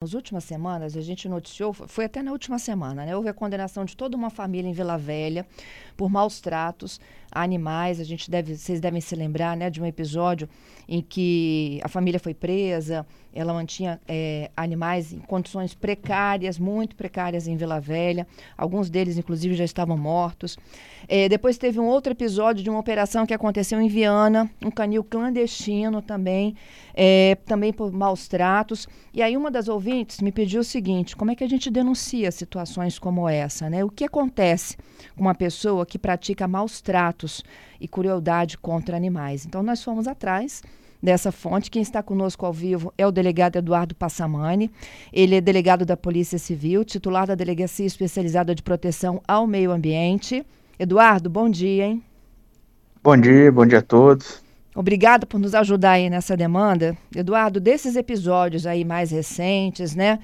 Nas 0.00 0.14
últimas 0.14 0.44
semanas, 0.44 0.96
a 0.96 1.00
gente 1.00 1.28
noticiou, 1.28 1.72
foi 1.72 2.04
até 2.04 2.22
na 2.22 2.30
última 2.30 2.56
semana, 2.60 3.04
né? 3.04 3.16
Houve 3.16 3.30
a 3.30 3.34
condenação 3.34 3.84
de 3.84 3.96
toda 3.96 4.16
uma 4.16 4.30
família 4.30 4.70
em 4.70 4.72
Vila 4.72 4.96
Velha 4.96 5.44
por 5.96 6.08
maus 6.08 6.40
tratos 6.40 7.00
a 7.32 7.42
animais. 7.42 7.98
A 7.98 8.04
gente 8.04 8.30
deve, 8.30 8.56
vocês 8.56 8.80
devem 8.80 9.00
se 9.00 9.16
lembrar, 9.16 9.56
né, 9.56 9.68
de 9.68 9.82
um 9.82 9.84
episódio 9.84 10.48
em 10.88 11.02
que 11.02 11.80
a 11.82 11.88
família 11.88 12.20
foi 12.20 12.32
presa, 12.32 13.04
ela 13.34 13.52
mantinha 13.52 14.00
é, 14.08 14.50
animais 14.56 15.12
em 15.12 15.18
condições 15.18 15.74
precárias, 15.74 16.58
muito 16.58 16.96
precárias 16.96 17.46
em 17.46 17.56
Vila 17.56 17.80
Velha. 17.80 18.26
Alguns 18.56 18.88
deles, 18.88 19.18
inclusive, 19.18 19.54
já 19.54 19.64
estavam 19.64 19.96
mortos. 19.96 20.56
É, 21.06 21.28
depois 21.28 21.58
teve 21.58 21.78
um 21.78 21.86
outro 21.86 22.12
episódio 22.12 22.64
de 22.64 22.70
uma 22.70 22.78
operação 22.78 23.26
que 23.26 23.34
aconteceu 23.34 23.80
em 23.80 23.88
Viana, 23.88 24.50
um 24.64 24.70
canil 24.70 25.04
clandestino 25.04 26.02
também, 26.02 26.56
é, 26.94 27.36
também 27.46 27.72
por 27.72 27.92
maus 27.92 28.26
tratos. 28.26 28.88
E 29.12 29.22
aí 29.22 29.36
uma 29.36 29.50
das 29.50 29.68
ouvintes 29.68 30.20
me 30.20 30.32
pediu 30.32 30.60
o 30.60 30.64
seguinte: 30.64 31.14
como 31.14 31.30
é 31.30 31.34
que 31.34 31.44
a 31.44 31.48
gente 31.48 31.70
denuncia 31.70 32.30
situações 32.32 32.98
como 32.98 33.28
essa? 33.28 33.68
Né? 33.68 33.84
O 33.84 33.90
que 33.90 34.04
acontece 34.04 34.76
com 35.14 35.22
uma 35.22 35.34
pessoa 35.34 35.86
que 35.86 35.98
pratica 35.98 36.48
maus 36.48 36.80
tratos 36.80 37.44
e 37.80 37.86
crueldade 37.86 38.58
contra 38.58 38.96
animais? 38.96 39.46
Então, 39.46 39.62
nós 39.62 39.82
fomos 39.82 40.08
atrás 40.08 40.62
dessa 41.02 41.32
fonte. 41.32 41.70
Quem 41.70 41.82
está 41.82 42.02
conosco 42.02 42.44
ao 42.44 42.52
vivo 42.52 42.92
é 42.98 43.06
o 43.06 43.12
delegado 43.12 43.56
Eduardo 43.56 43.94
Passamani. 43.94 44.70
Ele 45.12 45.36
é 45.36 45.40
delegado 45.40 45.84
da 45.84 45.96
Polícia 45.96 46.38
Civil, 46.38 46.84
titular 46.84 47.26
da 47.26 47.34
Delegacia 47.34 47.86
Especializada 47.86 48.54
de 48.54 48.62
Proteção 48.62 49.22
ao 49.26 49.46
Meio 49.46 49.70
Ambiente. 49.70 50.44
Eduardo, 50.78 51.30
bom 51.30 51.48
dia, 51.48 51.86
hein? 51.86 52.02
Bom 53.02 53.16
dia, 53.16 53.50
bom 53.50 53.66
dia 53.66 53.78
a 53.78 53.82
todos. 53.82 54.42
Obrigada 54.74 55.26
por 55.26 55.40
nos 55.40 55.54
ajudar 55.54 55.92
aí 55.92 56.08
nessa 56.08 56.36
demanda. 56.36 56.96
Eduardo, 57.14 57.58
desses 57.58 57.96
episódios 57.96 58.66
aí 58.66 58.84
mais 58.84 59.10
recentes, 59.10 59.94
né? 59.94 60.18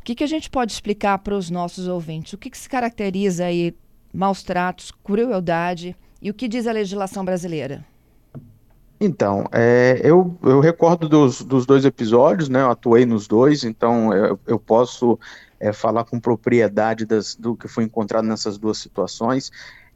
O 0.00 0.02
que, 0.02 0.14
que 0.14 0.24
a 0.24 0.26
gente 0.26 0.48
pode 0.48 0.72
explicar 0.72 1.18
para 1.18 1.36
os 1.36 1.50
nossos 1.50 1.86
ouvintes? 1.86 2.32
O 2.32 2.38
que, 2.38 2.50
que 2.50 2.58
se 2.58 2.68
caracteriza 2.68 3.44
aí 3.44 3.74
maus 4.12 4.42
tratos, 4.42 4.90
crueldade 5.04 5.94
e 6.20 6.30
o 6.30 6.34
que 6.34 6.48
diz 6.48 6.66
a 6.66 6.72
legislação 6.72 7.24
brasileira? 7.24 7.84
Então, 9.00 9.46
é, 9.50 9.98
eu, 10.04 10.36
eu 10.42 10.60
recordo 10.60 11.08
dos, 11.08 11.42
dos 11.42 11.64
dois 11.64 11.86
episódios, 11.86 12.50
né? 12.50 12.60
Eu 12.60 12.70
atuei 12.70 13.06
nos 13.06 13.26
dois, 13.26 13.64
então 13.64 14.12
eu, 14.12 14.38
eu 14.46 14.58
posso 14.58 15.18
é, 15.58 15.72
falar 15.72 16.04
com 16.04 16.20
propriedade 16.20 17.06
das, 17.06 17.34
do 17.34 17.56
que 17.56 17.66
foi 17.66 17.84
encontrado 17.84 18.26
nessas 18.26 18.58
duas 18.58 18.76
situações. 18.76 19.50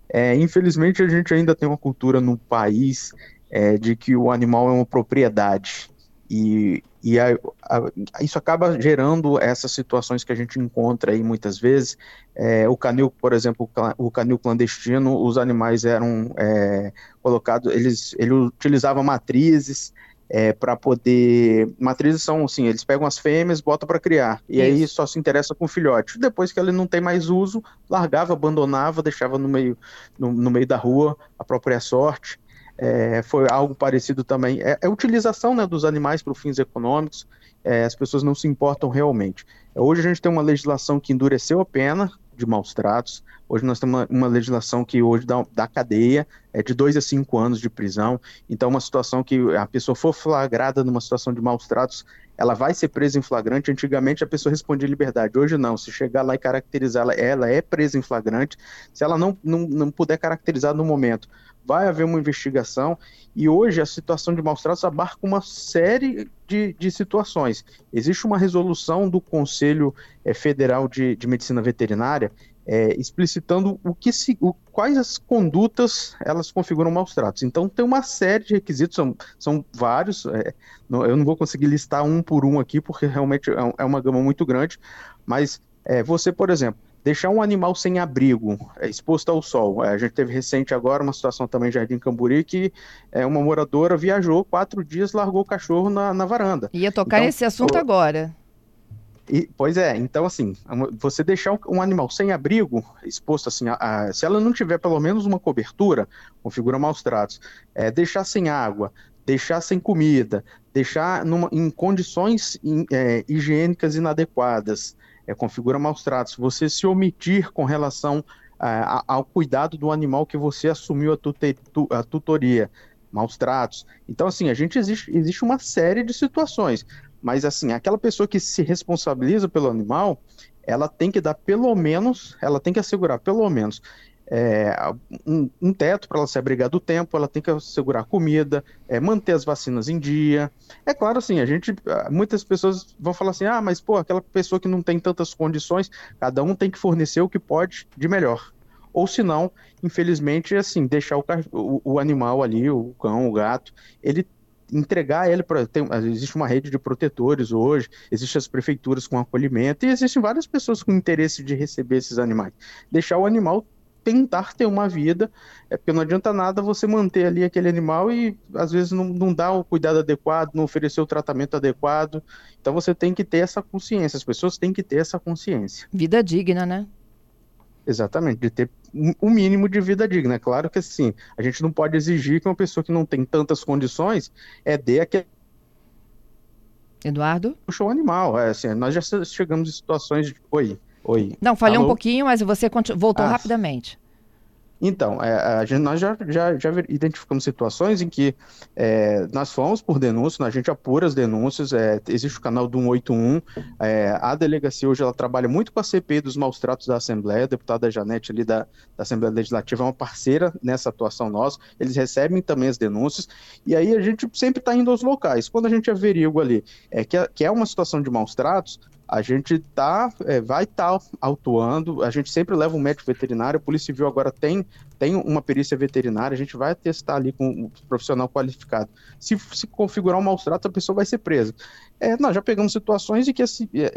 É, 0.09 0.35
infelizmente, 0.37 1.03
a 1.03 1.09
gente 1.09 1.35
ainda 1.35 1.55
tem 1.55 1.69
uma 1.69 1.77
cultura 1.77 2.19
no 2.19 2.39
país 2.39 3.13
é, 3.51 3.77
de 3.77 3.95
que 3.95 4.17
o 4.17 4.31
animal 4.31 4.69
é 4.69 4.73
uma 4.73 4.87
propriedade. 4.87 5.91
E, 6.31 6.83
e 7.03 7.19
a, 7.19 7.39
a, 7.63 8.23
isso 8.23 8.39
acaba 8.39 8.81
gerando 8.81 9.39
essas 9.41 9.73
situações 9.73 10.25
que 10.25 10.33
a 10.33 10.35
gente 10.35 10.59
encontra 10.59 11.13
aí 11.13 11.23
muitas 11.23 11.59
vezes. 11.59 11.99
É, 12.35 12.69
o 12.69 12.77
canil, 12.77 13.11
por 13.11 13.33
exemplo, 13.33 13.69
o 13.99 14.11
canil 14.11 14.39
clandestino, 14.39 15.23
os 15.23 15.37
animais 15.37 15.85
eram 15.85 16.35
é, 16.37 16.93
colocados, 17.23 17.73
eles, 17.73 18.15
ele 18.19 18.33
utilizava 18.33 19.03
matrizes 19.03 19.93
é, 20.29 20.53
para 20.53 20.77
poder. 20.77 21.69
Matrizes 21.79 22.23
são 22.23 22.45
assim, 22.45 22.67
eles 22.67 22.85
pegam 22.85 23.07
as 23.07 23.19
fêmeas, 23.19 23.61
botam 23.61 23.87
para 23.87 24.01
criar, 24.01 24.43
e 24.49 24.57
isso. 24.57 24.63
aí 24.63 24.89
só 24.89 25.07
se 25.07 25.19
interessa 25.19 25.55
com 25.55 25.67
o 25.67 25.69
filhote. 25.69 26.19
Depois 26.19 26.53
que 26.53 26.59
ele 26.59 26.73
não 26.73 26.87
tem 26.87 27.01
mais 27.01 27.29
uso, 27.29 27.63
largava, 27.89 28.33
abandonava, 28.33 29.03
deixava 29.03 29.39
no 29.39 29.49
meio, 29.49 29.77
no, 30.19 30.33
no 30.33 30.51
meio 30.51 30.67
da 30.67 30.77
rua, 30.77 31.17
a 31.39 31.45
própria 31.45 31.81
sorte 31.81 32.39
é, 32.77 33.23
foi 33.23 33.47
algo 33.51 33.75
parecido 33.75 34.25
também. 34.25 34.61
É, 34.61 34.79
é 34.81 34.87
a 34.87 34.91
utilização 34.91 35.55
né, 35.55 35.67
dos 35.67 35.85
animais 35.85 36.23
para 36.23 36.35
fins 36.35 36.59
econômicos, 36.59 37.27
é, 37.63 37.85
as 37.85 37.95
pessoas 37.95 38.23
não 38.23 38.35
se 38.35 38.47
importam 38.47 38.89
realmente. 38.89 39.47
Hoje 39.75 40.01
a 40.01 40.05
gente 40.05 40.21
tem 40.21 40.31
uma 40.31 40.43
legislação 40.43 41.01
que 41.01 41.13
endureceu 41.13 41.61
a 41.61 41.65
pena 41.65 42.11
de 42.37 42.45
maus 42.45 42.75
tratos, 42.75 43.23
hoje 43.49 43.65
nós 43.65 43.79
temos 43.79 44.01
uma, 44.01 44.07
uma 44.11 44.27
legislação 44.27 44.85
que 44.85 45.01
hoje 45.01 45.25
dá, 45.25 45.47
dá 45.53 45.69
cadeia, 45.69 46.27
é 46.53 46.63
de 46.63 46.75
dois 46.75 46.97
a 46.97 47.01
cinco 47.01 47.39
anos 47.39 47.61
de 47.61 47.71
prisão, 47.71 48.21
então 48.51 48.69
uma 48.69 48.81
situação 48.81 49.23
que 49.23 49.39
a 49.57 49.67
pessoa 49.67 49.95
for 49.95 50.13
flagrada 50.13 50.83
numa 50.83 51.01
situação 51.01 51.33
de 51.33 51.41
maus 51.41 51.69
tratos, 51.69 52.05
ela 52.37 52.55
vai 52.55 52.75
ser 52.75 52.89
presa 52.89 53.19
em 53.19 53.23
flagrante. 53.23 53.71
Antigamente 53.71 54.25
a 54.25 54.27
pessoa 54.27 54.51
respondia 54.51 54.89
liberdade, 54.89 55.39
hoje 55.39 55.57
não. 55.57 55.77
Se 55.77 55.93
chegar 55.93 56.23
lá 56.23 56.35
e 56.35 56.39
caracterizar 56.39 57.03
ela, 57.03 57.15
ela 57.15 57.51
é 57.51 57.63
presa 57.63 57.99
em 57.99 58.03
flagrante. 58.03 58.57
Se 58.93 59.05
ela 59.05 59.17
não, 59.17 59.37
não, 59.43 59.61
não 59.61 59.91
puder 59.91 60.19
caracterizar 60.19 60.75
no 60.75 60.85
momento, 60.85 61.29
vai 61.65 61.89
haver 61.89 62.05
uma 62.05 62.19
investigação 62.19 62.99
e 63.35 63.49
hoje 63.49 63.81
a 63.81 63.87
situação 63.87 64.35
de 64.35 64.43
maus 64.43 64.63
tratos 64.63 64.85
abarca 64.85 65.19
uma 65.23 65.41
série 65.41 66.31
de, 66.47 66.75
de 66.79 66.91
situações. 66.91 67.65
Existe 67.93 68.27
uma 68.27 68.39
resolução 68.39 69.09
do 69.09 69.21
Conselho 69.21 69.95
é, 70.25 70.35
Federal 70.35 70.87
de, 70.87 71.17
de, 71.17 71.27
Medicina 71.27 71.63
Veterinária 71.63 72.31
é, 72.67 72.99
explicitando 72.99 73.79
o 73.85 73.95
que 73.95 74.13
se, 74.13 74.37
o, 74.41 74.55
quais 74.73 74.97
as 74.97 75.19
condutas 75.19 76.17
elas 76.25 76.51
configuram 76.51 76.91
maus 76.91 77.15
tratos. 77.15 77.43
Então 77.43 77.69
tem 77.69 77.85
uma 77.85 78.03
série 78.03 78.45
de 78.45 78.55
requisitos, 78.55 78.97
são, 78.97 79.17
são 79.39 79.65
vários, 79.73 80.27
é, 80.27 80.55
não, 80.89 81.05
eu 81.05 81.17
não 81.17 81.25
vou 81.25 81.37
conseguir 81.37 81.67
listar 81.67 82.05
um 82.05 82.23
por 82.23 82.45
um 82.45 82.59
aqui, 82.59 82.81
porque 82.81 83.07
realmente 83.07 83.51
é, 83.51 83.75
é 83.79 83.85
uma 83.85 84.01
gama 84.01 84.21
muito 84.21 84.45
grande, 84.47 84.79
mas 85.27 85.61
é, 85.85 86.03
você, 86.03 86.33
por 86.33 86.51
exemplo, 86.51 86.81
deixar 87.05 87.29
um 87.29 87.43
animal 87.43 87.75
sem 87.75 87.99
abrigo, 87.99 88.59
é, 88.81 88.89
exposto 88.89 89.29
ao 89.29 89.43
sol. 89.43 89.85
É, 89.85 89.91
a 89.91 89.99
gente 89.99 90.13
teve 90.13 90.33
recente 90.33 90.73
agora 90.73 91.03
uma 91.03 91.13
situação 91.13 91.47
também 91.47 91.69
em 91.69 91.73
Jardim 91.73 91.99
Camburi 91.99 92.43
que 92.43 92.73
é, 93.13 93.27
uma 93.27 93.43
moradora 93.43 93.97
viajou 93.97 94.43
quatro 94.43 94.83
dias, 94.83 95.13
largou 95.13 95.43
o 95.43 95.45
cachorro 95.45 95.91
na, 95.91 96.15
na 96.15 96.25
varanda. 96.25 96.71
Ia 96.73 96.91
tocar 96.91 97.19
então, 97.19 97.27
nesse 97.27 97.45
assunto 97.45 97.77
agora. 97.77 98.35
E, 99.29 99.49
pois 99.57 99.77
é, 99.79 99.97
então 99.97 100.27
assim, 100.27 100.55
você 100.99 101.25
deixar 101.25 101.59
um 101.67 101.81
animal 101.81 102.11
sem 102.11 102.31
abrigo, 102.31 102.85
exposto 103.05 103.49
assim, 103.49 103.69
a, 103.69 103.75
a, 103.75 104.13
se 104.13 104.27
ela 104.27 104.39
não 104.39 104.53
tiver 104.53 104.79
pelo 104.79 105.01
menos 105.01 105.25
uma 105.25 105.39
cobertura, 105.39 106.07
configura 106.43 106.79
maus 106.79 107.03
tratos, 107.03 107.41
é, 107.75 107.91
deixar 107.91 108.25
sem 108.25 108.51
água, 108.51 108.93
deixar 109.25 109.61
sem 109.63 109.81
comida, 109.81 110.45
deixar 110.75 111.25
numa, 111.25 111.49
em 111.51 111.71
condições 111.71 112.59
in, 112.63 112.85
é, 112.93 113.25
higiênicas 113.27 113.97
inadequadas, 113.97 114.97
é, 115.27 115.35
configura 115.35 115.79
maus 115.79 116.03
tratos. 116.03 116.37
Você 116.37 116.69
se 116.69 116.87
omitir 116.87 117.51
com 117.51 117.65
relação 117.65 118.23
é, 118.61 118.85
ao 119.07 119.25
cuidado 119.25 119.79
do 119.79 119.91
animal 119.91 120.27
que 120.27 120.37
você 120.37 120.69
assumiu 120.69 121.13
a, 121.13 121.17
tute, 121.17 121.57
tu, 121.73 121.87
a 121.91 122.03
tutoria, 122.03 122.71
maus 123.11 123.37
tratos. 123.37 123.87
Então, 124.09 124.27
assim, 124.27 124.51
a 124.51 124.55
gente 124.55 124.79
existe, 124.79 125.17
existe 125.17 125.45
uma 125.45 125.59
série 125.59 126.03
de 126.03 126.13
situações, 126.13 126.85
mas 127.25 127.43
assim, 127.47 127.73
aquela 127.73 127.97
pessoa 127.97 128.29
que 128.29 128.39
se 128.39 128.63
responsabiliza 128.63 129.49
pelo 129.49 129.71
animal, 129.71 130.21
ela 130.63 130.87
tem 130.89 131.11
que 131.11 131.23
dar 131.23 131.33
pelo 131.33 131.75
menos, 131.75 132.37
ela 132.43 132.61
tem 132.61 132.71
que 132.71 132.79
assegurar 132.79 133.19
pelo 133.19 133.49
menos 133.49 133.81
é, 134.27 134.75
um, 135.27 135.49
um, 135.61 135.73
teto 135.73 136.07
para 136.07 136.19
ela 136.19 136.27
se 136.27 136.39
abrigar 136.39 136.69
do 136.69 136.79
tempo, 136.79 137.17
ela 137.17 137.27
tem 137.27 137.43
que 137.43 137.51
assegurar 137.51 138.05
comida, 138.05 138.63
é, 138.87 139.01
manter 139.01 139.33
as 139.33 139.43
vacinas 139.43 139.89
em 139.89 139.99
dia. 139.99 140.53
É 140.85 140.93
claro, 140.93 141.19
assim, 141.19 141.41
a 141.41 141.47
gente, 141.47 141.75
ah, 141.87 142.09
muitas 142.11 142.45
pessoas 142.45 142.95
vão 143.01 143.15
falar 143.15 143.31
assim, 143.31 143.47
ah, 143.47 143.63
mas 143.63 143.81
pô, 143.81 143.97
aquela 143.97 144.21
pessoa 144.21 144.61
que 144.61 144.69
não 144.69 144.83
tem 144.83 144.99
tantas 144.99 145.33
condições, 145.33 145.91
cada 146.21 146.43
um 146.43 146.55
tem 146.55 146.71
que 146.71 146.79
fornecer 146.79 147.23
o 147.23 147.29
que 147.29 147.39
pode 147.39 147.89
de 147.97 148.07
melhor. 148.07 148.53
Ou 148.93 149.07
se 149.07 149.23
não, 149.23 149.51
infelizmente, 149.83 150.55
assim, 150.55 150.87
deixar 150.87 151.17
o, 151.19 151.25
o, 151.51 151.81
o 151.85 151.99
animal 151.99 152.43
ali, 152.43 152.71
o 152.71 152.95
cão, 153.01 153.29
o 153.29 153.33
gato, 153.33 153.75
ele 154.03 154.27
entregar 154.73 155.31
ele 155.31 155.43
para 155.43 155.67
existe 156.05 156.37
uma 156.37 156.47
rede 156.47 156.71
de 156.71 156.79
protetores 156.79 157.53
hoje, 157.53 157.89
existem 158.11 158.39
as 158.39 158.49
prefeituras 158.49 159.07
com 159.07 159.19
acolhimento 159.19 159.87
e 159.87 159.89
existem 159.89 160.21
várias 160.21 160.47
pessoas 160.47 160.83
com 160.83 160.93
interesse 160.93 161.43
de 161.43 161.55
receber 161.55 161.97
esses 161.97 162.19
animais. 162.19 162.53
Deixar 162.91 163.19
o 163.19 163.27
animal 163.27 163.67
tentar 164.05 164.53
ter 164.53 164.67
uma 164.67 164.87
vida, 164.87 165.33
é 165.71 165.77
porque 165.79 165.93
não 165.93 166.03
adianta 166.03 166.33
nada 166.33 166.61
você 166.61 166.87
manter 166.87 167.25
ali 167.25 167.43
aquele 167.43 167.69
animal 167.69 168.13
e 168.13 168.39
às 168.55 168.71
vezes 168.71 168.93
não, 168.93 169.05
não 169.05 169.33
dá 169.33 169.51
o 169.51 169.65
cuidado 169.65 170.01
adequado, 170.01 170.55
não 170.55 170.65
oferecer 170.65 171.01
o 171.01 171.07
tratamento 171.07 171.57
adequado. 171.57 172.23
Então 172.61 172.75
você 172.75 172.95
tem 172.95 173.15
que 173.15 173.25
ter 173.25 173.39
essa 173.39 173.63
consciência, 173.63 174.19
as 174.19 174.25
pessoas 174.25 174.59
têm 174.59 174.73
que 174.73 174.83
ter 174.83 174.97
essa 174.97 175.19
consciência. 175.19 175.89
Vida 175.91 176.23
digna, 176.23 176.67
né? 176.67 176.87
Exatamente, 177.87 178.39
de 178.39 178.51
ter 178.51 178.71
o 179.21 179.29
mínimo 179.29 179.69
de 179.69 179.81
vida 179.81 180.09
digna. 180.09 180.39
Claro 180.39 180.71
que 180.71 180.79
assim, 180.79 181.13
a 181.37 181.43
gente 181.43 181.63
não 181.63 181.71
pode 181.71 181.97
exigir 181.97 182.41
que 182.41 182.49
uma 182.49 182.55
pessoa 182.55 182.83
que 182.83 182.93
não 182.93 183.05
tem 183.05 183.25
tantas 183.25 183.63
condições 183.63 184.33
é 184.65 184.79
dê 184.79 185.01
aquele 185.01 185.27
Eduardo? 187.05 187.57
O 187.69 187.89
animal. 187.91 188.39
É, 188.39 188.49
assim, 188.49 188.73
nós 188.73 188.95
já 188.95 189.25
chegamos 189.25 189.69
em 189.69 189.73
situações 189.73 190.29
de. 190.29 190.37
Oi. 190.51 190.81
Oi. 191.05 191.37
Não, 191.39 191.55
falei 191.55 191.77
Alô? 191.77 191.85
um 191.85 191.89
pouquinho, 191.89 192.25
mas 192.25 192.41
você 192.41 192.71
voltou 192.97 193.27
ah, 193.27 193.29
rapidamente. 193.29 193.99
Então, 194.87 195.19
é, 195.23 195.65
gente, 195.65 195.81
nós 195.81 195.99
já, 195.99 196.15
já, 196.29 196.59
já 196.59 196.71
identificamos 196.91 197.43
situações 197.43 198.03
em 198.03 198.09
que 198.11 198.35
é, 198.77 199.27
nós 199.33 199.51
fomos 199.51 199.81
por 199.81 199.99
denúncia, 199.99 200.45
a 200.45 200.51
gente 200.51 200.71
apura 200.71 201.07
as 201.07 201.15
denúncias, 201.15 201.73
é, 201.73 201.99
existe 202.07 202.37
o 202.37 202.41
canal 202.43 202.69
do 202.69 202.79
181, 202.79 203.41
é, 203.81 204.19
a 204.21 204.35
delegacia 204.35 204.87
hoje 204.87 205.03
ela 205.03 205.15
trabalha 205.15 205.49
muito 205.49 205.73
com 205.73 205.81
a 205.81 205.83
CPI 205.83 206.21
dos 206.21 206.37
maus 206.37 206.59
tratos 206.59 206.87
da 206.87 206.97
Assembleia, 206.97 207.45
a 207.45 207.47
deputada 207.47 207.91
Janete 207.91 208.31
ali 208.31 208.45
da, 208.45 208.67
da 208.95 209.05
Assembleia 209.05 209.33
Legislativa 209.33 209.83
é 209.83 209.87
uma 209.87 209.93
parceira 209.95 210.53
nessa 210.63 210.91
atuação 210.91 211.31
nossa, 211.31 211.59
eles 211.81 211.97
recebem 211.97 212.43
também 212.43 212.69
as 212.69 212.77
denúncias, 212.77 213.27
e 213.65 213.75
aí 213.75 213.97
a 213.97 214.03
gente 214.03 214.29
sempre 214.35 214.61
está 214.61 214.77
indo 214.77 214.91
aos 214.91 215.01
locais. 215.01 215.49
Quando 215.49 215.65
a 215.65 215.71
gente 215.71 215.91
averigua 215.91 216.43
ali 216.43 216.63
é, 216.91 217.05
que, 217.05 217.17
é, 217.17 217.27
que 217.35 217.43
é 217.43 217.51
uma 217.51 217.65
situação 217.65 218.03
de 218.03 218.11
maus 218.11 218.35
tratos, 218.35 218.79
a 219.09 219.23
gente 219.23 219.59
tá, 219.59 220.13
é, 220.25 220.41
vai 220.41 220.65
estar 220.65 220.99
tá 220.99 221.07
autuando, 221.21 222.03
a 222.03 222.11
gente 222.11 222.31
sempre 222.31 222.55
leva 222.55 222.77
um 222.77 222.81
médico 222.81 223.07
veterinário, 223.07 223.59
a 223.59 223.61
Polícia 223.61 223.87
Civil 223.87 224.07
agora 224.07 224.33
tem, 224.33 224.65
tem 224.99 225.15
uma 225.15 225.43
perícia 225.43 225.77
veterinária, 225.77 226.35
a 226.35 226.39
gente 226.39 226.57
vai 226.57 226.75
testar 226.75 227.17
ali 227.17 227.33
com 227.33 227.49
um 227.49 227.71
profissional 227.89 228.29
qualificado. 228.29 228.89
Se 229.19 229.39
se 229.53 229.67
configurar 229.67 230.19
um 230.19 230.23
maus 230.23 230.45
trato, 230.45 230.69
a 230.69 230.71
pessoa 230.71 230.97
vai 230.97 231.07
ser 231.07 231.19
presa. 231.19 231.55
É, 232.01 232.17
nós 232.17 232.35
já 232.35 232.43
pegamos 232.43 232.73
situações 232.73 233.27
em 233.29 233.33
que 233.33 233.43
assim, 233.43 233.69
é, 233.75 233.93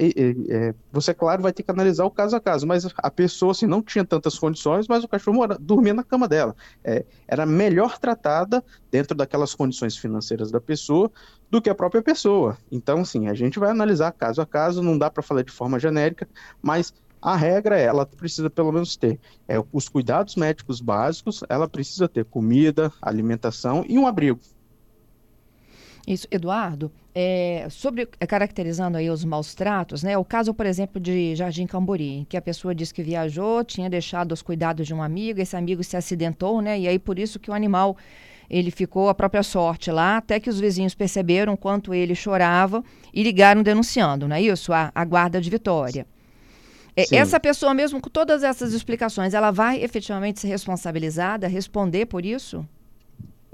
é, 0.49 0.75
você, 0.91 1.13
claro, 1.13 1.41
vai 1.41 1.51
ter 1.51 1.63
que 1.63 1.71
analisar 1.71 2.05
o 2.05 2.11
caso 2.11 2.35
a 2.35 2.39
caso, 2.39 2.65
mas 2.65 2.87
a 2.97 3.11
pessoa 3.11 3.51
assim, 3.51 3.65
não 3.65 3.81
tinha 3.81 4.05
tantas 4.05 4.37
condições, 4.37 4.87
mas 4.87 5.03
o 5.03 5.07
cachorro 5.07 5.37
mora, 5.37 5.57
dormia 5.59 5.93
na 5.93 6.03
cama 6.03 6.27
dela. 6.27 6.55
É, 6.83 7.05
era 7.27 7.45
melhor 7.45 7.97
tratada 7.97 8.63
dentro 8.91 9.15
daquelas 9.15 9.53
condições 9.53 9.97
financeiras 9.97 10.51
da 10.51 10.61
pessoa 10.61 11.11
do 11.49 11.61
que 11.61 11.69
a 11.69 11.75
própria 11.75 12.01
pessoa. 12.01 12.57
Então, 12.71 13.01
assim, 13.01 13.27
a 13.27 13.33
gente 13.33 13.59
vai 13.59 13.69
analisar 13.69 14.11
caso 14.11 14.41
a 14.41 14.45
caso, 14.45 14.81
não 14.81 14.97
dá 14.97 15.09
para 15.09 15.23
falar 15.23 15.43
de 15.43 15.51
forma 15.51 15.79
genérica, 15.79 16.27
mas 16.61 16.93
a 17.21 17.35
regra 17.35 17.79
é, 17.79 17.83
ela 17.83 18.05
precisa 18.05 18.49
pelo 18.49 18.71
menos 18.71 18.95
ter 18.95 19.19
é, 19.47 19.55
os 19.71 19.89
cuidados 19.89 20.35
médicos 20.35 20.79
básicos, 20.79 21.43
ela 21.49 21.67
precisa 21.67 22.07
ter 22.07 22.25
comida, 22.25 22.91
alimentação 23.01 23.83
e 23.87 23.97
um 23.97 24.07
abrigo. 24.07 24.39
Isso, 26.07 26.25
Eduardo, 26.31 26.89
é, 27.13 27.67
sobre 27.69 28.07
é, 28.17 28.25
caracterizando 28.25 28.97
aí 28.97 29.09
os 29.09 29.25
maus 29.25 29.53
tratos, 29.53 30.03
né? 30.03 30.17
O 30.17 30.23
caso, 30.23 30.53
por 30.53 30.65
exemplo, 30.65 31.01
de 31.01 31.35
Jardim 31.35 31.67
Cambori, 31.67 32.25
que 32.29 32.37
a 32.37 32.41
pessoa 32.41 32.73
disse 32.73 32.93
que 32.93 33.03
viajou, 33.03 33.61
tinha 33.65 33.89
deixado 33.89 34.31
os 34.31 34.41
cuidados 34.41 34.87
de 34.87 34.93
um 34.93 35.03
amigo, 35.03 35.41
esse 35.41 35.57
amigo 35.57 35.83
se 35.83 35.97
acidentou, 35.97 36.61
né? 36.61 36.79
E 36.79 36.87
aí 36.87 36.97
por 36.97 37.19
isso 37.19 37.39
que 37.39 37.51
o 37.51 37.53
animal 37.53 37.97
ele 38.49 38.71
ficou 38.71 39.09
à 39.09 39.13
própria 39.13 39.43
sorte 39.43 39.91
lá, 39.91 40.15
até 40.15 40.39
que 40.39 40.49
os 40.49 40.59
vizinhos 40.59 40.95
perceberam 40.95 41.57
quanto 41.57 41.93
ele 41.93 42.15
chorava 42.15 42.81
e 43.13 43.21
ligaram 43.21 43.61
denunciando, 43.61 44.29
não 44.29 44.35
é 44.37 44.41
isso? 44.41 44.71
A, 44.71 44.91
a 44.95 45.03
guarda 45.03 45.41
de 45.41 45.49
Vitória. 45.49 46.07
É, 46.97 47.15
essa 47.15 47.39
pessoa, 47.39 47.75
mesmo 47.75 48.01
com 48.01 48.09
todas 48.09 48.41
essas 48.41 48.73
explicações, 48.73 49.35
ela 49.35 49.51
vai 49.51 49.83
efetivamente 49.83 50.39
ser 50.39 50.47
responsabilizada, 50.47 51.47
responder 51.47 52.07
por 52.07 52.25
isso? 52.25 52.67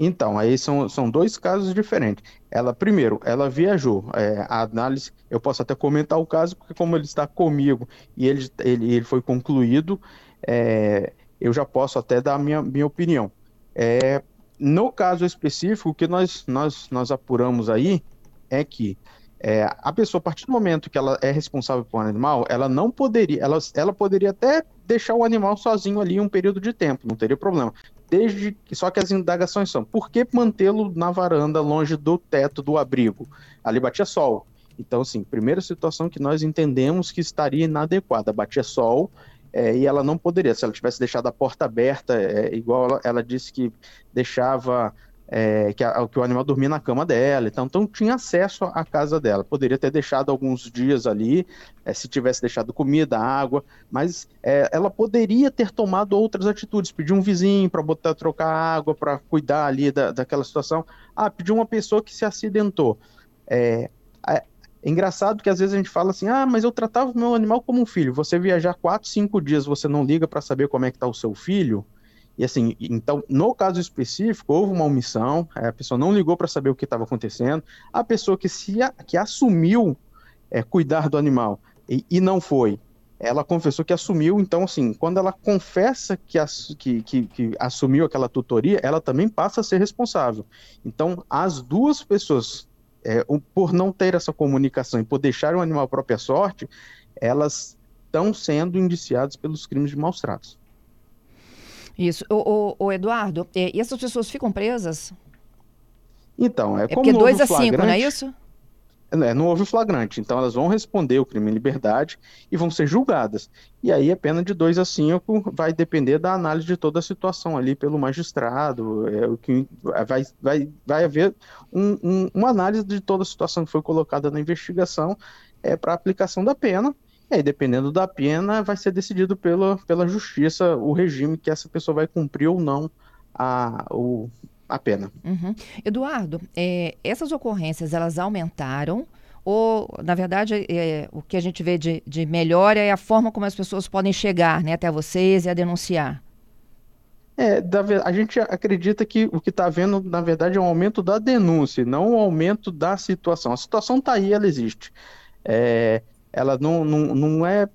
Então, 0.00 0.38
aí 0.38 0.56
são, 0.56 0.88
são 0.88 1.10
dois 1.10 1.36
casos 1.36 1.74
diferentes. 1.74 2.24
Ela, 2.50 2.72
primeiro, 2.72 3.20
ela 3.22 3.50
viajou. 3.50 4.06
É, 4.14 4.46
a 4.48 4.62
análise, 4.62 5.12
eu 5.30 5.38
posso 5.38 5.60
até 5.60 5.74
comentar 5.74 6.18
o 6.18 6.26
caso, 6.26 6.56
porque 6.56 6.72
como 6.72 6.96
ele 6.96 7.04
está 7.04 7.26
comigo 7.26 7.86
e 8.16 8.26
ele, 8.26 8.48
ele, 8.60 8.94
ele 8.94 9.04
foi 9.04 9.20
concluído, 9.20 10.00
é, 10.46 11.12
eu 11.38 11.52
já 11.52 11.66
posso 11.66 11.98
até 11.98 12.22
dar 12.22 12.34
a 12.34 12.38
minha, 12.38 12.62
minha 12.62 12.86
opinião. 12.86 13.30
É, 13.74 14.22
no 14.58 14.90
caso 14.90 15.24
específico, 15.26 15.90
o 15.90 15.94
que 15.94 16.08
nós, 16.08 16.44
nós, 16.46 16.88
nós 16.90 17.10
apuramos 17.10 17.68
aí 17.68 18.02
é 18.48 18.64
que 18.64 18.96
é, 19.46 19.68
a 19.78 19.92
pessoa, 19.92 20.18
a 20.20 20.22
partir 20.22 20.46
do 20.46 20.52
momento 20.52 20.88
que 20.88 20.96
ela 20.96 21.18
é 21.20 21.30
responsável 21.30 21.84
por 21.84 21.98
um 21.98 22.00
animal, 22.00 22.46
ela 22.48 22.66
não 22.66 22.90
poderia, 22.90 23.42
ela, 23.42 23.58
ela 23.74 23.92
poderia 23.92 24.30
até 24.30 24.62
deixar 24.86 25.14
o 25.14 25.22
animal 25.22 25.54
sozinho 25.56 26.00
ali 26.00 26.18
um 26.18 26.28
período 26.28 26.60
de 26.60 26.72
tempo, 26.72 27.06
não 27.06 27.14
teria 27.14 27.36
problema 27.36 27.72
desde 28.08 28.56
só 28.72 28.90
que 28.90 29.00
as 29.00 29.10
indagações 29.10 29.70
são: 29.70 29.84
por 29.84 30.10
que 30.10 30.26
mantê-lo 30.32 30.92
na 30.94 31.10
varanda, 31.10 31.60
longe 31.60 31.96
do 31.96 32.16
teto 32.16 32.62
do 32.62 32.78
abrigo? 32.78 33.28
Ali 33.62 33.80
batia 33.80 34.04
sol. 34.04 34.46
Então, 34.78 35.00
assim, 35.00 35.22
primeira 35.22 35.60
situação 35.60 36.08
que 36.08 36.20
nós 36.20 36.42
entendemos 36.42 37.12
que 37.12 37.20
estaria 37.20 37.64
inadequada, 37.64 38.32
batia 38.32 38.62
sol 38.62 39.10
é, 39.52 39.76
e 39.76 39.86
ela 39.86 40.02
não 40.02 40.18
poderia. 40.18 40.54
Se 40.54 40.64
ela 40.64 40.72
tivesse 40.72 40.98
deixado 40.98 41.26
a 41.26 41.32
porta 41.32 41.64
aberta, 41.64 42.14
é, 42.14 42.54
igual 42.54 42.86
ela, 42.86 43.00
ela 43.04 43.22
disse 43.22 43.52
que 43.52 43.72
deixava 44.12 44.92
é, 45.26 45.72
que, 45.72 45.82
a, 45.82 46.06
que, 46.06 46.18
o 46.18 46.22
animal 46.22 46.44
dormia 46.44 46.68
na 46.68 46.78
cama 46.78 47.04
dela, 47.04 47.48
então, 47.48 47.66
então 47.66 47.86
tinha 47.86 48.14
acesso 48.14 48.64
à 48.64 48.84
casa 48.84 49.20
dela. 49.20 49.42
Poderia 49.42 49.78
ter 49.78 49.90
deixado 49.90 50.30
alguns 50.30 50.70
dias 50.70 51.06
ali, 51.06 51.46
é, 51.84 51.94
se 51.94 52.08
tivesse 52.08 52.40
deixado 52.40 52.72
comida, 52.72 53.18
água, 53.18 53.64
mas 53.90 54.28
é, 54.42 54.68
ela 54.72 54.90
poderia 54.90 55.50
ter 55.50 55.70
tomado 55.70 56.14
outras 56.14 56.46
atitudes, 56.46 56.92
pedir 56.92 57.12
um 57.12 57.22
vizinho 57.22 57.70
para 57.70 57.82
botar 57.82 58.14
trocar 58.14 58.48
água, 58.48 58.94
para 58.94 59.18
cuidar 59.18 59.66
ali 59.66 59.90
da, 59.90 60.12
daquela 60.12 60.44
situação. 60.44 60.84
Ah, 61.16 61.30
pedir 61.30 61.52
uma 61.52 61.66
pessoa 61.66 62.02
que 62.02 62.14
se 62.14 62.24
acidentou. 62.24 62.98
É, 63.46 63.90
é, 64.28 64.42
engraçado 64.84 65.42
que 65.42 65.48
às 65.48 65.58
vezes 65.58 65.74
a 65.74 65.78
gente 65.78 65.88
fala 65.88 66.10
assim, 66.10 66.28
ah, 66.28 66.44
mas 66.44 66.64
eu 66.64 66.70
tratava 66.70 67.10
o 67.10 67.18
meu 67.18 67.34
animal 67.34 67.62
como 67.62 67.80
um 67.80 67.86
filho. 67.86 68.12
Você 68.12 68.38
viajar 68.38 68.74
quatro, 68.74 69.08
cinco 69.08 69.40
dias, 69.40 69.64
você 69.64 69.88
não 69.88 70.04
liga 70.04 70.28
para 70.28 70.42
saber 70.42 70.68
como 70.68 70.84
é 70.84 70.90
que 70.90 70.96
está 70.96 71.06
o 71.06 71.14
seu 71.14 71.34
filho? 71.34 71.84
E 72.36 72.44
assim, 72.44 72.76
então, 72.80 73.22
no 73.28 73.54
caso 73.54 73.80
específico, 73.80 74.52
houve 74.52 74.72
uma 74.72 74.84
omissão, 74.84 75.48
a 75.54 75.72
pessoa 75.72 75.96
não 75.96 76.12
ligou 76.12 76.36
para 76.36 76.48
saber 76.48 76.70
o 76.70 76.74
que 76.74 76.84
estava 76.84 77.04
acontecendo, 77.04 77.62
a 77.92 78.02
pessoa 78.02 78.36
que, 78.36 78.48
se, 78.48 78.78
que 79.06 79.16
assumiu 79.16 79.96
é, 80.50 80.62
cuidar 80.62 81.08
do 81.08 81.16
animal 81.16 81.60
e, 81.88 82.04
e, 82.10 82.20
não 82.20 82.40
foi, 82.40 82.80
ela 83.20 83.44
confessou 83.44 83.84
que 83.84 83.92
assumiu, 83.92 84.40
então 84.40 84.64
assim, 84.64 84.92
quando 84.92 85.18
ela 85.18 85.32
confessa 85.32 86.16
que, 86.16 86.38
que, 86.76 87.02
que, 87.02 87.26
que 87.26 87.52
assumiu 87.58 88.04
aquela 88.04 88.28
tutoria, 88.28 88.80
ela 88.82 89.00
também 89.00 89.28
passa 89.28 89.60
a 89.60 89.64
ser 89.64 89.78
responsável. 89.78 90.44
Então, 90.84 91.24
as 91.30 91.62
duas 91.62 92.02
pessoas, 92.02 92.68
é, 93.04 93.24
por 93.54 93.72
não 93.72 93.92
ter 93.92 94.14
essa 94.14 94.32
comunicação 94.32 94.98
e 94.98 95.04
por 95.04 95.18
deixar 95.18 95.54
o 95.54 95.60
animal 95.60 95.84
à 95.84 95.88
própria 95.88 96.18
sorte, 96.18 96.68
elas 97.20 97.76
estão 98.06 98.34
sendo 98.34 98.78
indiciadas 98.78 99.36
pelos 99.36 99.66
crimes 99.66 99.90
de 99.90 99.96
maus 99.96 100.20
tratos. 100.20 100.58
Isso. 101.96 102.24
O, 102.28 102.76
o, 102.78 102.86
o 102.86 102.92
Eduardo, 102.92 103.46
e 103.54 103.80
essas 103.80 104.00
pessoas 104.00 104.28
ficam 104.28 104.50
presas? 104.50 105.12
Então, 106.38 106.78
é, 106.78 106.84
é 106.84 106.88
como. 106.88 107.02
Porque 107.02 107.12
2 107.12 107.40
a 107.40 107.46
5, 107.46 107.76
não 107.76 107.84
é 107.84 107.98
isso? 107.98 108.32
É, 109.22 109.32
não 109.32 109.46
houve 109.46 109.64
flagrante, 109.64 110.20
então 110.20 110.38
elas 110.38 110.54
vão 110.54 110.66
responder 110.66 111.20
o 111.20 111.26
crime 111.26 111.48
em 111.48 111.54
liberdade 111.54 112.18
e 112.50 112.56
vão 112.56 112.68
ser 112.68 112.86
julgadas. 112.86 113.48
E 113.80 113.92
aí 113.92 114.10
a 114.10 114.16
pena 114.16 114.42
de 114.42 114.52
2 114.52 114.76
a 114.76 114.84
5 114.84 115.52
vai 115.52 115.72
depender 115.72 116.18
da 116.18 116.34
análise 116.34 116.66
de 116.66 116.76
toda 116.76 116.98
a 116.98 117.02
situação 117.02 117.56
ali 117.56 117.76
pelo 117.76 117.96
magistrado. 117.96 119.08
É, 119.08 119.28
o 119.28 119.36
que 119.36 119.68
vai, 119.82 120.24
vai, 120.42 120.68
vai 120.84 121.04
haver 121.04 121.32
um, 121.72 121.96
um, 122.02 122.28
uma 122.34 122.48
análise 122.48 122.82
de 122.82 123.00
toda 123.00 123.22
a 123.22 123.26
situação 123.26 123.64
que 123.64 123.70
foi 123.70 123.82
colocada 123.82 124.32
na 124.32 124.40
investigação 124.40 125.16
é, 125.62 125.76
para 125.76 125.92
aplicação 125.92 126.44
da 126.44 126.54
pena 126.54 126.94
e 127.34 127.38
aí, 127.38 127.42
dependendo 127.42 127.90
da 127.90 128.06
pena, 128.06 128.62
vai 128.62 128.76
ser 128.76 128.92
decidido 128.92 129.36
pela, 129.36 129.76
pela 129.86 130.06
justiça 130.06 130.76
o 130.76 130.92
regime 130.92 131.36
que 131.36 131.50
essa 131.50 131.68
pessoa 131.68 131.96
vai 131.96 132.06
cumprir 132.06 132.46
ou 132.48 132.60
não 132.60 132.88
a, 133.34 133.84
o, 133.90 134.30
a 134.68 134.78
pena. 134.78 135.10
Uhum. 135.24 135.54
Eduardo, 135.84 136.40
é, 136.56 136.96
essas 137.02 137.32
ocorrências, 137.32 137.92
elas 137.92 138.18
aumentaram 138.18 139.04
ou, 139.44 139.92
na 140.02 140.14
verdade, 140.14 140.64
é, 140.68 141.08
o 141.12 141.20
que 141.20 141.36
a 141.36 141.40
gente 141.40 141.62
vê 141.62 141.76
de, 141.76 142.02
de 142.06 142.24
melhor 142.24 142.76
é 142.76 142.90
a 142.90 142.96
forma 142.96 143.30
como 143.30 143.44
as 143.44 143.54
pessoas 143.54 143.86
podem 143.86 144.12
chegar 144.12 144.62
né, 144.62 144.72
até 144.72 144.90
vocês 144.90 145.44
e 145.44 145.50
a 145.50 145.54
denunciar? 145.54 146.22
É, 147.36 147.62
a 148.04 148.12
gente 148.12 148.38
acredita 148.38 149.04
que 149.04 149.28
o 149.32 149.40
que 149.40 149.50
está 149.50 149.66
havendo, 149.66 150.00
na 150.00 150.20
verdade, 150.20 150.56
é 150.56 150.60
um 150.60 150.64
aumento 150.64 151.02
da 151.02 151.18
denúncia, 151.18 151.84
não 151.84 152.12
um 152.12 152.18
aumento 152.18 152.70
da 152.70 152.96
situação. 152.96 153.52
A 153.52 153.56
situação 153.56 153.98
está 153.98 154.12
aí, 154.12 154.32
ela 154.32 154.46
existe. 154.46 154.92
É, 155.44 156.00
ela 156.36 156.58
não, 156.60 156.84
não, 156.84 157.14
não 157.14 157.46
é. 157.46 157.68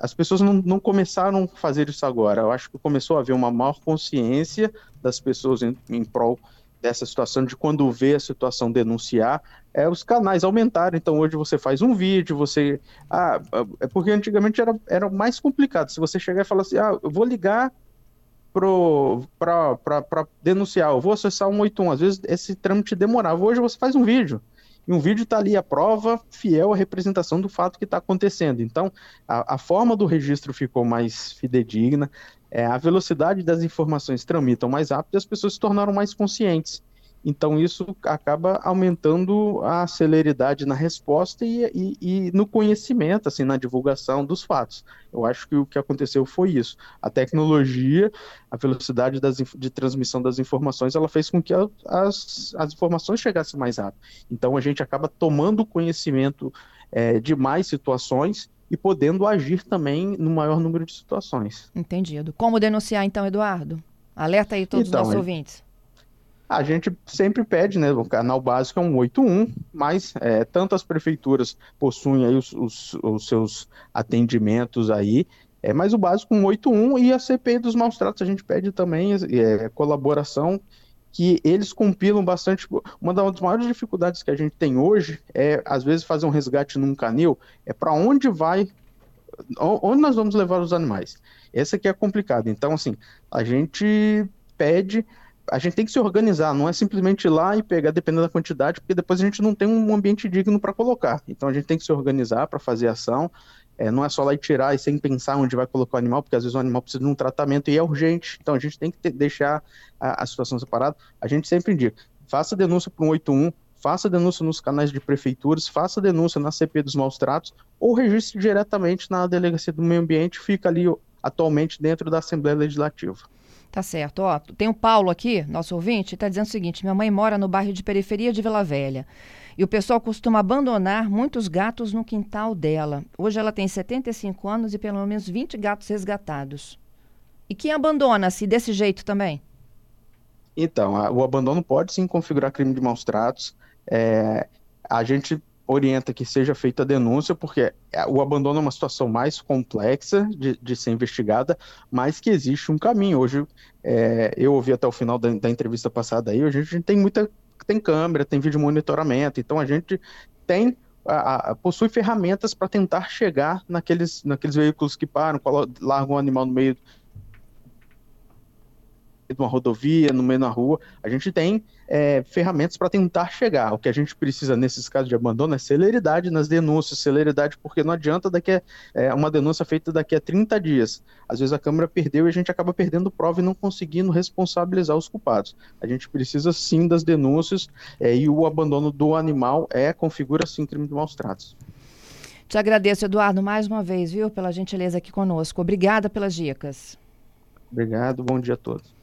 As 0.00 0.14
pessoas 0.14 0.40
não, 0.40 0.54
não 0.54 0.80
começaram 0.80 1.44
a 1.44 1.56
fazer 1.56 1.88
isso 1.90 2.06
agora. 2.06 2.40
Eu 2.40 2.50
acho 2.50 2.70
que 2.70 2.78
começou 2.78 3.18
a 3.18 3.20
haver 3.20 3.34
uma 3.34 3.50
maior 3.50 3.78
consciência 3.84 4.72
das 5.02 5.20
pessoas 5.20 5.62
em, 5.62 5.76
em 5.90 6.02
prol 6.02 6.38
dessa 6.80 7.04
situação, 7.04 7.44
de 7.44 7.54
quando 7.54 7.90
vê 7.90 8.14
a 8.14 8.20
situação 8.20 8.70
denunciar, 8.72 9.42
é, 9.74 9.86
os 9.86 10.02
canais 10.02 10.44
aumentaram. 10.44 10.96
Então 10.96 11.18
hoje 11.18 11.36
você 11.36 11.58
faz 11.58 11.82
um 11.82 11.94
vídeo, 11.94 12.36
você. 12.36 12.80
Ah, 13.10 13.40
é 13.80 13.86
porque 13.86 14.10
antigamente 14.10 14.62
era, 14.62 14.74
era 14.88 15.10
mais 15.10 15.38
complicado. 15.38 15.90
Se 15.90 16.00
você 16.00 16.18
chegar 16.18 16.40
e 16.40 16.44
falar 16.44 16.62
assim, 16.62 16.78
ah, 16.78 16.98
eu 17.02 17.10
vou 17.10 17.24
ligar 17.24 17.70
para 19.38 20.26
denunciar, 20.42 20.90
eu 20.90 21.00
vou 21.02 21.12
acessar 21.12 21.48
181. 21.48 21.90
Às 21.90 22.00
vezes 22.00 22.20
esse 22.24 22.54
trâmite 22.54 22.96
demorava. 22.96 23.44
Hoje 23.44 23.60
você 23.60 23.76
faz 23.76 23.94
um 23.94 24.04
vídeo. 24.04 24.40
E 24.86 24.92
um 24.92 25.00
vídeo 25.00 25.24
está 25.24 25.38
ali 25.38 25.56
a 25.56 25.62
prova 25.62 26.20
fiel 26.30 26.72
à 26.72 26.76
representação 26.76 27.40
do 27.40 27.48
fato 27.48 27.78
que 27.78 27.84
está 27.84 27.96
acontecendo. 27.96 28.62
Então, 28.62 28.92
a, 29.26 29.54
a, 29.54 29.58
forma 29.58 29.96
do 29.96 30.06
registro 30.06 30.54
ficou 30.54 30.84
mais 30.84 31.32
fidedigna, 31.32 32.10
é, 32.50 32.64
a 32.64 32.78
velocidade 32.78 33.42
das 33.42 33.62
informações 33.62 34.24
tramitam 34.24 34.68
mais 34.68 34.90
rápido 34.90 35.14
e 35.14 35.16
as 35.16 35.26
pessoas 35.26 35.54
se 35.54 35.60
tornaram 35.60 35.92
mais 35.92 36.14
conscientes. 36.14 36.82
Então, 37.28 37.58
isso 37.58 37.84
acaba 38.04 38.60
aumentando 38.62 39.60
a 39.64 39.84
celeridade 39.88 40.64
na 40.64 40.76
resposta 40.76 41.44
e, 41.44 41.64
e, 41.74 41.96
e, 42.00 42.30
no 42.32 42.46
conhecimento, 42.46 43.26
assim, 43.26 43.42
na 43.42 43.56
divulgação 43.56 44.24
dos 44.24 44.44
fatos. 44.44 44.84
Eu 45.12 45.26
acho 45.26 45.48
que 45.48 45.56
o 45.56 45.66
que 45.66 45.76
aconteceu 45.76 46.24
foi 46.24 46.52
isso. 46.52 46.76
A 47.02 47.10
tecnologia, 47.10 48.12
a 48.48 48.56
velocidade 48.56 49.18
das, 49.18 49.38
de 49.38 49.70
transmissão 49.70 50.22
das 50.22 50.38
informações, 50.38 50.94
ela 50.94 51.08
fez 51.08 51.28
com 51.28 51.42
que 51.42 51.52
a, 51.52 51.66
as, 51.86 52.54
as 52.56 52.72
informações 52.72 53.18
chegassem 53.18 53.58
mais 53.58 53.78
rápido. 53.78 54.00
Então, 54.30 54.56
a 54.56 54.60
gente 54.60 54.80
acaba 54.80 55.08
tomando 55.08 55.66
conhecimento 55.66 56.52
é, 56.92 57.18
de 57.18 57.34
mais 57.34 57.66
situações 57.66 58.48
e 58.70 58.76
podendo 58.76 59.26
agir 59.26 59.64
também 59.64 60.16
no 60.16 60.30
maior 60.30 60.60
número 60.60 60.86
de 60.86 60.92
situações. 60.92 61.72
Entendido. 61.74 62.32
Como 62.34 62.60
denunciar, 62.60 63.04
então, 63.04 63.26
Eduardo? 63.26 63.82
Alerta 64.14 64.54
aí 64.54 64.64
todos 64.64 64.86
então, 64.86 65.02
os 65.02 65.08
nossos 65.08 65.18
ouvintes. 65.18 65.65
A 66.48 66.62
gente 66.62 66.96
sempre 67.06 67.44
pede, 67.44 67.78
né? 67.78 67.90
O 67.92 68.04
canal 68.04 68.40
básico 68.40 68.78
é 68.78 68.82
um 68.82 68.96
81, 68.96 69.52
mas 69.72 70.14
é, 70.20 70.44
tanto 70.44 70.74
as 70.74 70.82
prefeituras 70.82 71.56
possuem 71.78 72.24
aí 72.24 72.34
os, 72.34 72.52
os, 72.52 72.94
os 73.02 73.26
seus 73.26 73.68
atendimentos 73.92 74.90
aí, 74.90 75.26
é, 75.62 75.72
mas 75.72 75.92
o 75.92 75.98
básico 75.98 76.34
um 76.34 76.44
81 76.44 76.98
e 76.98 77.12
a 77.12 77.18
CPI 77.18 77.58
dos 77.58 77.74
maus 77.74 77.98
tratos 77.98 78.22
a 78.22 78.24
gente 78.24 78.44
pede 78.44 78.70
também 78.70 79.12
é, 79.14 79.68
colaboração 79.70 80.60
que 81.16 81.40
eles 81.42 81.72
compilam 81.72 82.22
bastante. 82.22 82.68
Uma 83.00 83.14
das 83.14 83.40
maiores 83.40 83.66
dificuldades 83.66 84.22
que 84.22 84.30
a 84.30 84.36
gente 84.36 84.52
tem 84.52 84.76
hoje 84.76 85.18
é, 85.34 85.62
às 85.64 85.82
vezes, 85.82 86.04
fazer 86.04 86.26
um 86.26 86.30
resgate 86.30 86.78
num 86.78 86.94
canil, 86.94 87.38
é 87.64 87.72
para 87.72 87.90
onde 87.90 88.28
vai, 88.28 88.68
onde 89.58 90.02
nós 90.02 90.14
vamos 90.14 90.34
levar 90.34 90.60
os 90.60 90.74
animais. 90.74 91.16
Essa 91.54 91.76
aqui 91.76 91.88
é 91.88 91.92
complicado. 91.94 92.48
Então, 92.48 92.74
assim, 92.74 92.94
a 93.30 93.42
gente 93.42 94.28
pede, 94.58 95.06
a 95.50 95.58
gente 95.58 95.74
tem 95.74 95.84
que 95.84 95.92
se 95.92 95.98
organizar, 95.98 96.52
não 96.54 96.68
é 96.68 96.72
simplesmente 96.72 97.26
ir 97.26 97.30
lá 97.30 97.56
e 97.56 97.62
pegar, 97.62 97.90
dependendo 97.90 98.22
da 98.22 98.28
quantidade, 98.28 98.80
porque 98.80 98.94
depois 98.94 99.20
a 99.20 99.24
gente 99.24 99.40
não 99.40 99.54
tem 99.54 99.68
um 99.68 99.94
ambiente 99.94 100.28
digno 100.28 100.58
para 100.58 100.72
colocar. 100.72 101.22
Então, 101.28 101.48
a 101.48 101.52
gente 101.52 101.66
tem 101.66 101.78
que 101.78 101.84
se 101.84 101.92
organizar 101.92 102.46
para 102.46 102.58
fazer 102.58 102.88
ação. 102.88 103.30
É, 103.78 103.90
não 103.90 104.04
é 104.04 104.08
só 104.08 104.24
lá 104.24 104.32
e 104.32 104.38
tirar 104.38 104.74
e 104.74 104.78
sem 104.78 104.98
pensar 104.98 105.36
onde 105.36 105.54
vai 105.54 105.66
colocar 105.66 105.96
o 105.96 105.98
animal, 105.98 106.22
porque 106.22 106.34
às 106.34 106.44
vezes 106.44 106.54
o 106.54 106.58
animal 106.58 106.80
precisa 106.80 107.04
de 107.04 107.10
um 107.10 107.14
tratamento 107.14 107.70
e 107.70 107.76
é 107.76 107.82
urgente. 107.82 108.38
Então 108.40 108.54
a 108.54 108.58
gente 108.58 108.78
tem 108.78 108.90
que 108.90 108.96
ter, 108.96 109.10
deixar 109.10 109.62
a, 110.00 110.22
a, 110.22 110.26
situação 110.26 110.58
separada. 110.58 110.96
A 111.20 111.28
gente 111.28 111.46
sempre 111.46 111.74
indica: 111.74 112.02
faça 112.26 112.56
denúncia 112.56 112.90
para 112.90 113.04
um 113.04 113.10
81, 113.10 113.52
faça 113.76 114.08
denúncia 114.08 114.44
nos 114.44 114.60
canais 114.60 114.90
de 114.90 114.98
prefeituras, 114.98 115.68
faça 115.68 116.00
denúncia 116.00 116.40
na 116.40 116.50
CP 116.50 116.82
dos 116.82 116.94
maus 116.94 117.18
tratos 117.18 117.52
ou 117.78 117.92
registre 117.92 118.40
diretamente 118.40 119.10
na 119.10 119.26
Delegacia 119.26 119.74
do 119.74 119.82
Meio 119.82 120.00
Ambiente, 120.00 120.40
fica 120.40 120.70
ali 120.70 120.86
atualmente 121.22 121.80
dentro 121.82 122.10
da 122.10 122.18
Assembleia 122.18 122.56
Legislativa. 122.56 123.35
Tá 123.70 123.82
certo. 123.82 124.20
Ó, 124.20 124.38
tem 124.38 124.68
o 124.68 124.74
Paulo 124.74 125.10
aqui, 125.10 125.42
nosso 125.42 125.74
ouvinte, 125.74 126.14
está 126.14 126.28
dizendo 126.28 126.46
o 126.46 126.50
seguinte: 126.50 126.84
minha 126.84 126.94
mãe 126.94 127.10
mora 127.10 127.36
no 127.36 127.48
bairro 127.48 127.72
de 127.72 127.82
periferia 127.82 128.32
de 128.32 128.40
Vila 128.42 128.64
Velha. 128.64 129.06
E 129.58 129.64
o 129.64 129.68
pessoal 129.68 130.00
costuma 130.00 130.40
abandonar 130.40 131.08
muitos 131.08 131.48
gatos 131.48 131.92
no 131.92 132.04
quintal 132.04 132.54
dela. 132.54 133.02
Hoje 133.16 133.40
ela 133.40 133.52
tem 133.52 133.66
75 133.66 134.48
anos 134.48 134.74
e 134.74 134.78
pelo 134.78 135.06
menos 135.06 135.28
20 135.28 135.56
gatos 135.56 135.88
resgatados. 135.88 136.78
E 137.48 137.54
quem 137.54 137.72
abandona-se 137.72 138.46
desse 138.46 138.72
jeito 138.72 139.04
também? 139.04 139.40
Então, 140.56 140.94
o 141.12 141.22
abandono 141.22 141.62
pode 141.62 141.92
sim 141.92 142.06
configurar 142.06 142.52
crime 142.52 142.74
de 142.74 142.80
maus 142.80 143.04
tratos. 143.04 143.54
É, 143.90 144.46
a 144.88 145.04
gente 145.04 145.40
orienta 145.66 146.14
que 146.14 146.24
seja 146.24 146.54
feita 146.54 146.82
a 146.82 146.86
denúncia, 146.86 147.34
porque 147.34 147.72
é, 147.92 148.06
o 148.06 148.20
abandono 148.20 148.58
é 148.58 148.62
uma 148.62 148.70
situação 148.70 149.08
mais 149.08 149.40
complexa 149.40 150.28
de, 150.36 150.56
de 150.62 150.76
ser 150.76 150.92
investigada, 150.92 151.58
mas 151.90 152.20
que 152.20 152.30
existe 152.30 152.70
um 152.70 152.78
caminho. 152.78 153.18
Hoje, 153.18 153.44
é, 153.82 154.32
eu 154.36 154.54
ouvi 154.54 154.72
até 154.72 154.86
o 154.86 154.92
final 154.92 155.18
da, 155.18 155.32
da 155.34 155.50
entrevista 155.50 155.90
passada 155.90 156.30
aí, 156.30 156.42
a 156.42 156.50
gente 156.50 156.80
tem 156.82 156.96
muita 156.96 157.28
tem 157.66 157.80
câmera, 157.80 158.24
tem 158.24 158.38
vídeo 158.38 158.60
monitoramento, 158.60 159.40
então 159.40 159.58
a 159.58 159.66
gente 159.66 160.00
tem 160.46 160.76
a, 161.04 161.50
a, 161.50 161.54
possui 161.54 161.88
ferramentas 161.88 162.54
para 162.54 162.68
tentar 162.68 163.08
chegar 163.10 163.62
naqueles, 163.68 164.22
naqueles 164.24 164.54
veículos 164.54 164.94
que 164.94 165.06
param, 165.06 165.40
largam 165.80 166.16
o 166.16 166.18
animal 166.18 166.46
no 166.46 166.52
meio 166.52 166.76
de 169.28 169.36
uma 169.36 169.48
rodovia, 169.48 170.12
no 170.12 170.22
meio 170.22 170.38
da 170.38 170.48
rua, 170.48 170.78
a 171.02 171.08
gente 171.08 171.32
tem 171.32 171.64
é, 171.88 172.22
ferramentas 172.28 172.76
para 172.76 172.90
tentar 172.90 173.30
chegar. 173.30 173.72
O 173.72 173.78
que 173.78 173.88
a 173.88 173.92
gente 173.92 174.14
precisa 174.14 174.56
nesses 174.56 174.88
casos 174.88 175.08
de 175.08 175.14
abandono 175.14 175.54
é 175.54 175.58
celeridade 175.58 176.30
nas 176.30 176.48
denúncias, 176.48 176.98
celeridade, 176.98 177.56
porque 177.58 177.82
não 177.82 177.92
adianta 177.92 178.30
daqui 178.30 178.52
a, 178.52 178.62
é, 178.94 179.12
uma 179.12 179.30
denúncia 179.30 179.64
feita 179.64 179.92
daqui 179.92 180.14
a 180.14 180.20
30 180.20 180.60
dias. 180.60 181.02
Às 181.28 181.40
vezes 181.40 181.52
a 181.52 181.58
Câmara 181.58 181.88
perdeu 181.88 182.26
e 182.26 182.28
a 182.28 182.32
gente 182.32 182.50
acaba 182.50 182.72
perdendo 182.72 183.10
prova 183.10 183.40
e 183.40 183.44
não 183.44 183.54
conseguindo 183.54 184.10
responsabilizar 184.10 184.96
os 184.96 185.08
culpados. 185.08 185.56
A 185.80 185.86
gente 185.86 186.08
precisa 186.08 186.52
sim 186.52 186.88
das 186.88 187.04
denúncias 187.04 187.68
é, 188.00 188.14
e 188.14 188.28
o 188.28 188.46
abandono 188.46 188.90
do 188.90 189.14
animal 189.14 189.68
é 189.70 189.92
configura 189.92 190.46
sim 190.46 190.66
crime 190.66 190.86
de 190.86 190.94
maus 190.94 191.14
tratos. 191.14 191.56
Te 192.48 192.58
agradeço, 192.58 193.04
Eduardo, 193.04 193.42
mais 193.42 193.66
uma 193.66 193.82
vez, 193.82 194.12
viu, 194.12 194.30
pela 194.30 194.52
gentileza 194.52 194.98
aqui 194.98 195.10
conosco. 195.10 195.60
Obrigada 195.60 196.08
pelas 196.08 196.32
dicas. 196.32 196.96
Obrigado, 197.72 198.22
bom 198.22 198.38
dia 198.38 198.54
a 198.54 198.56
todos. 198.56 198.95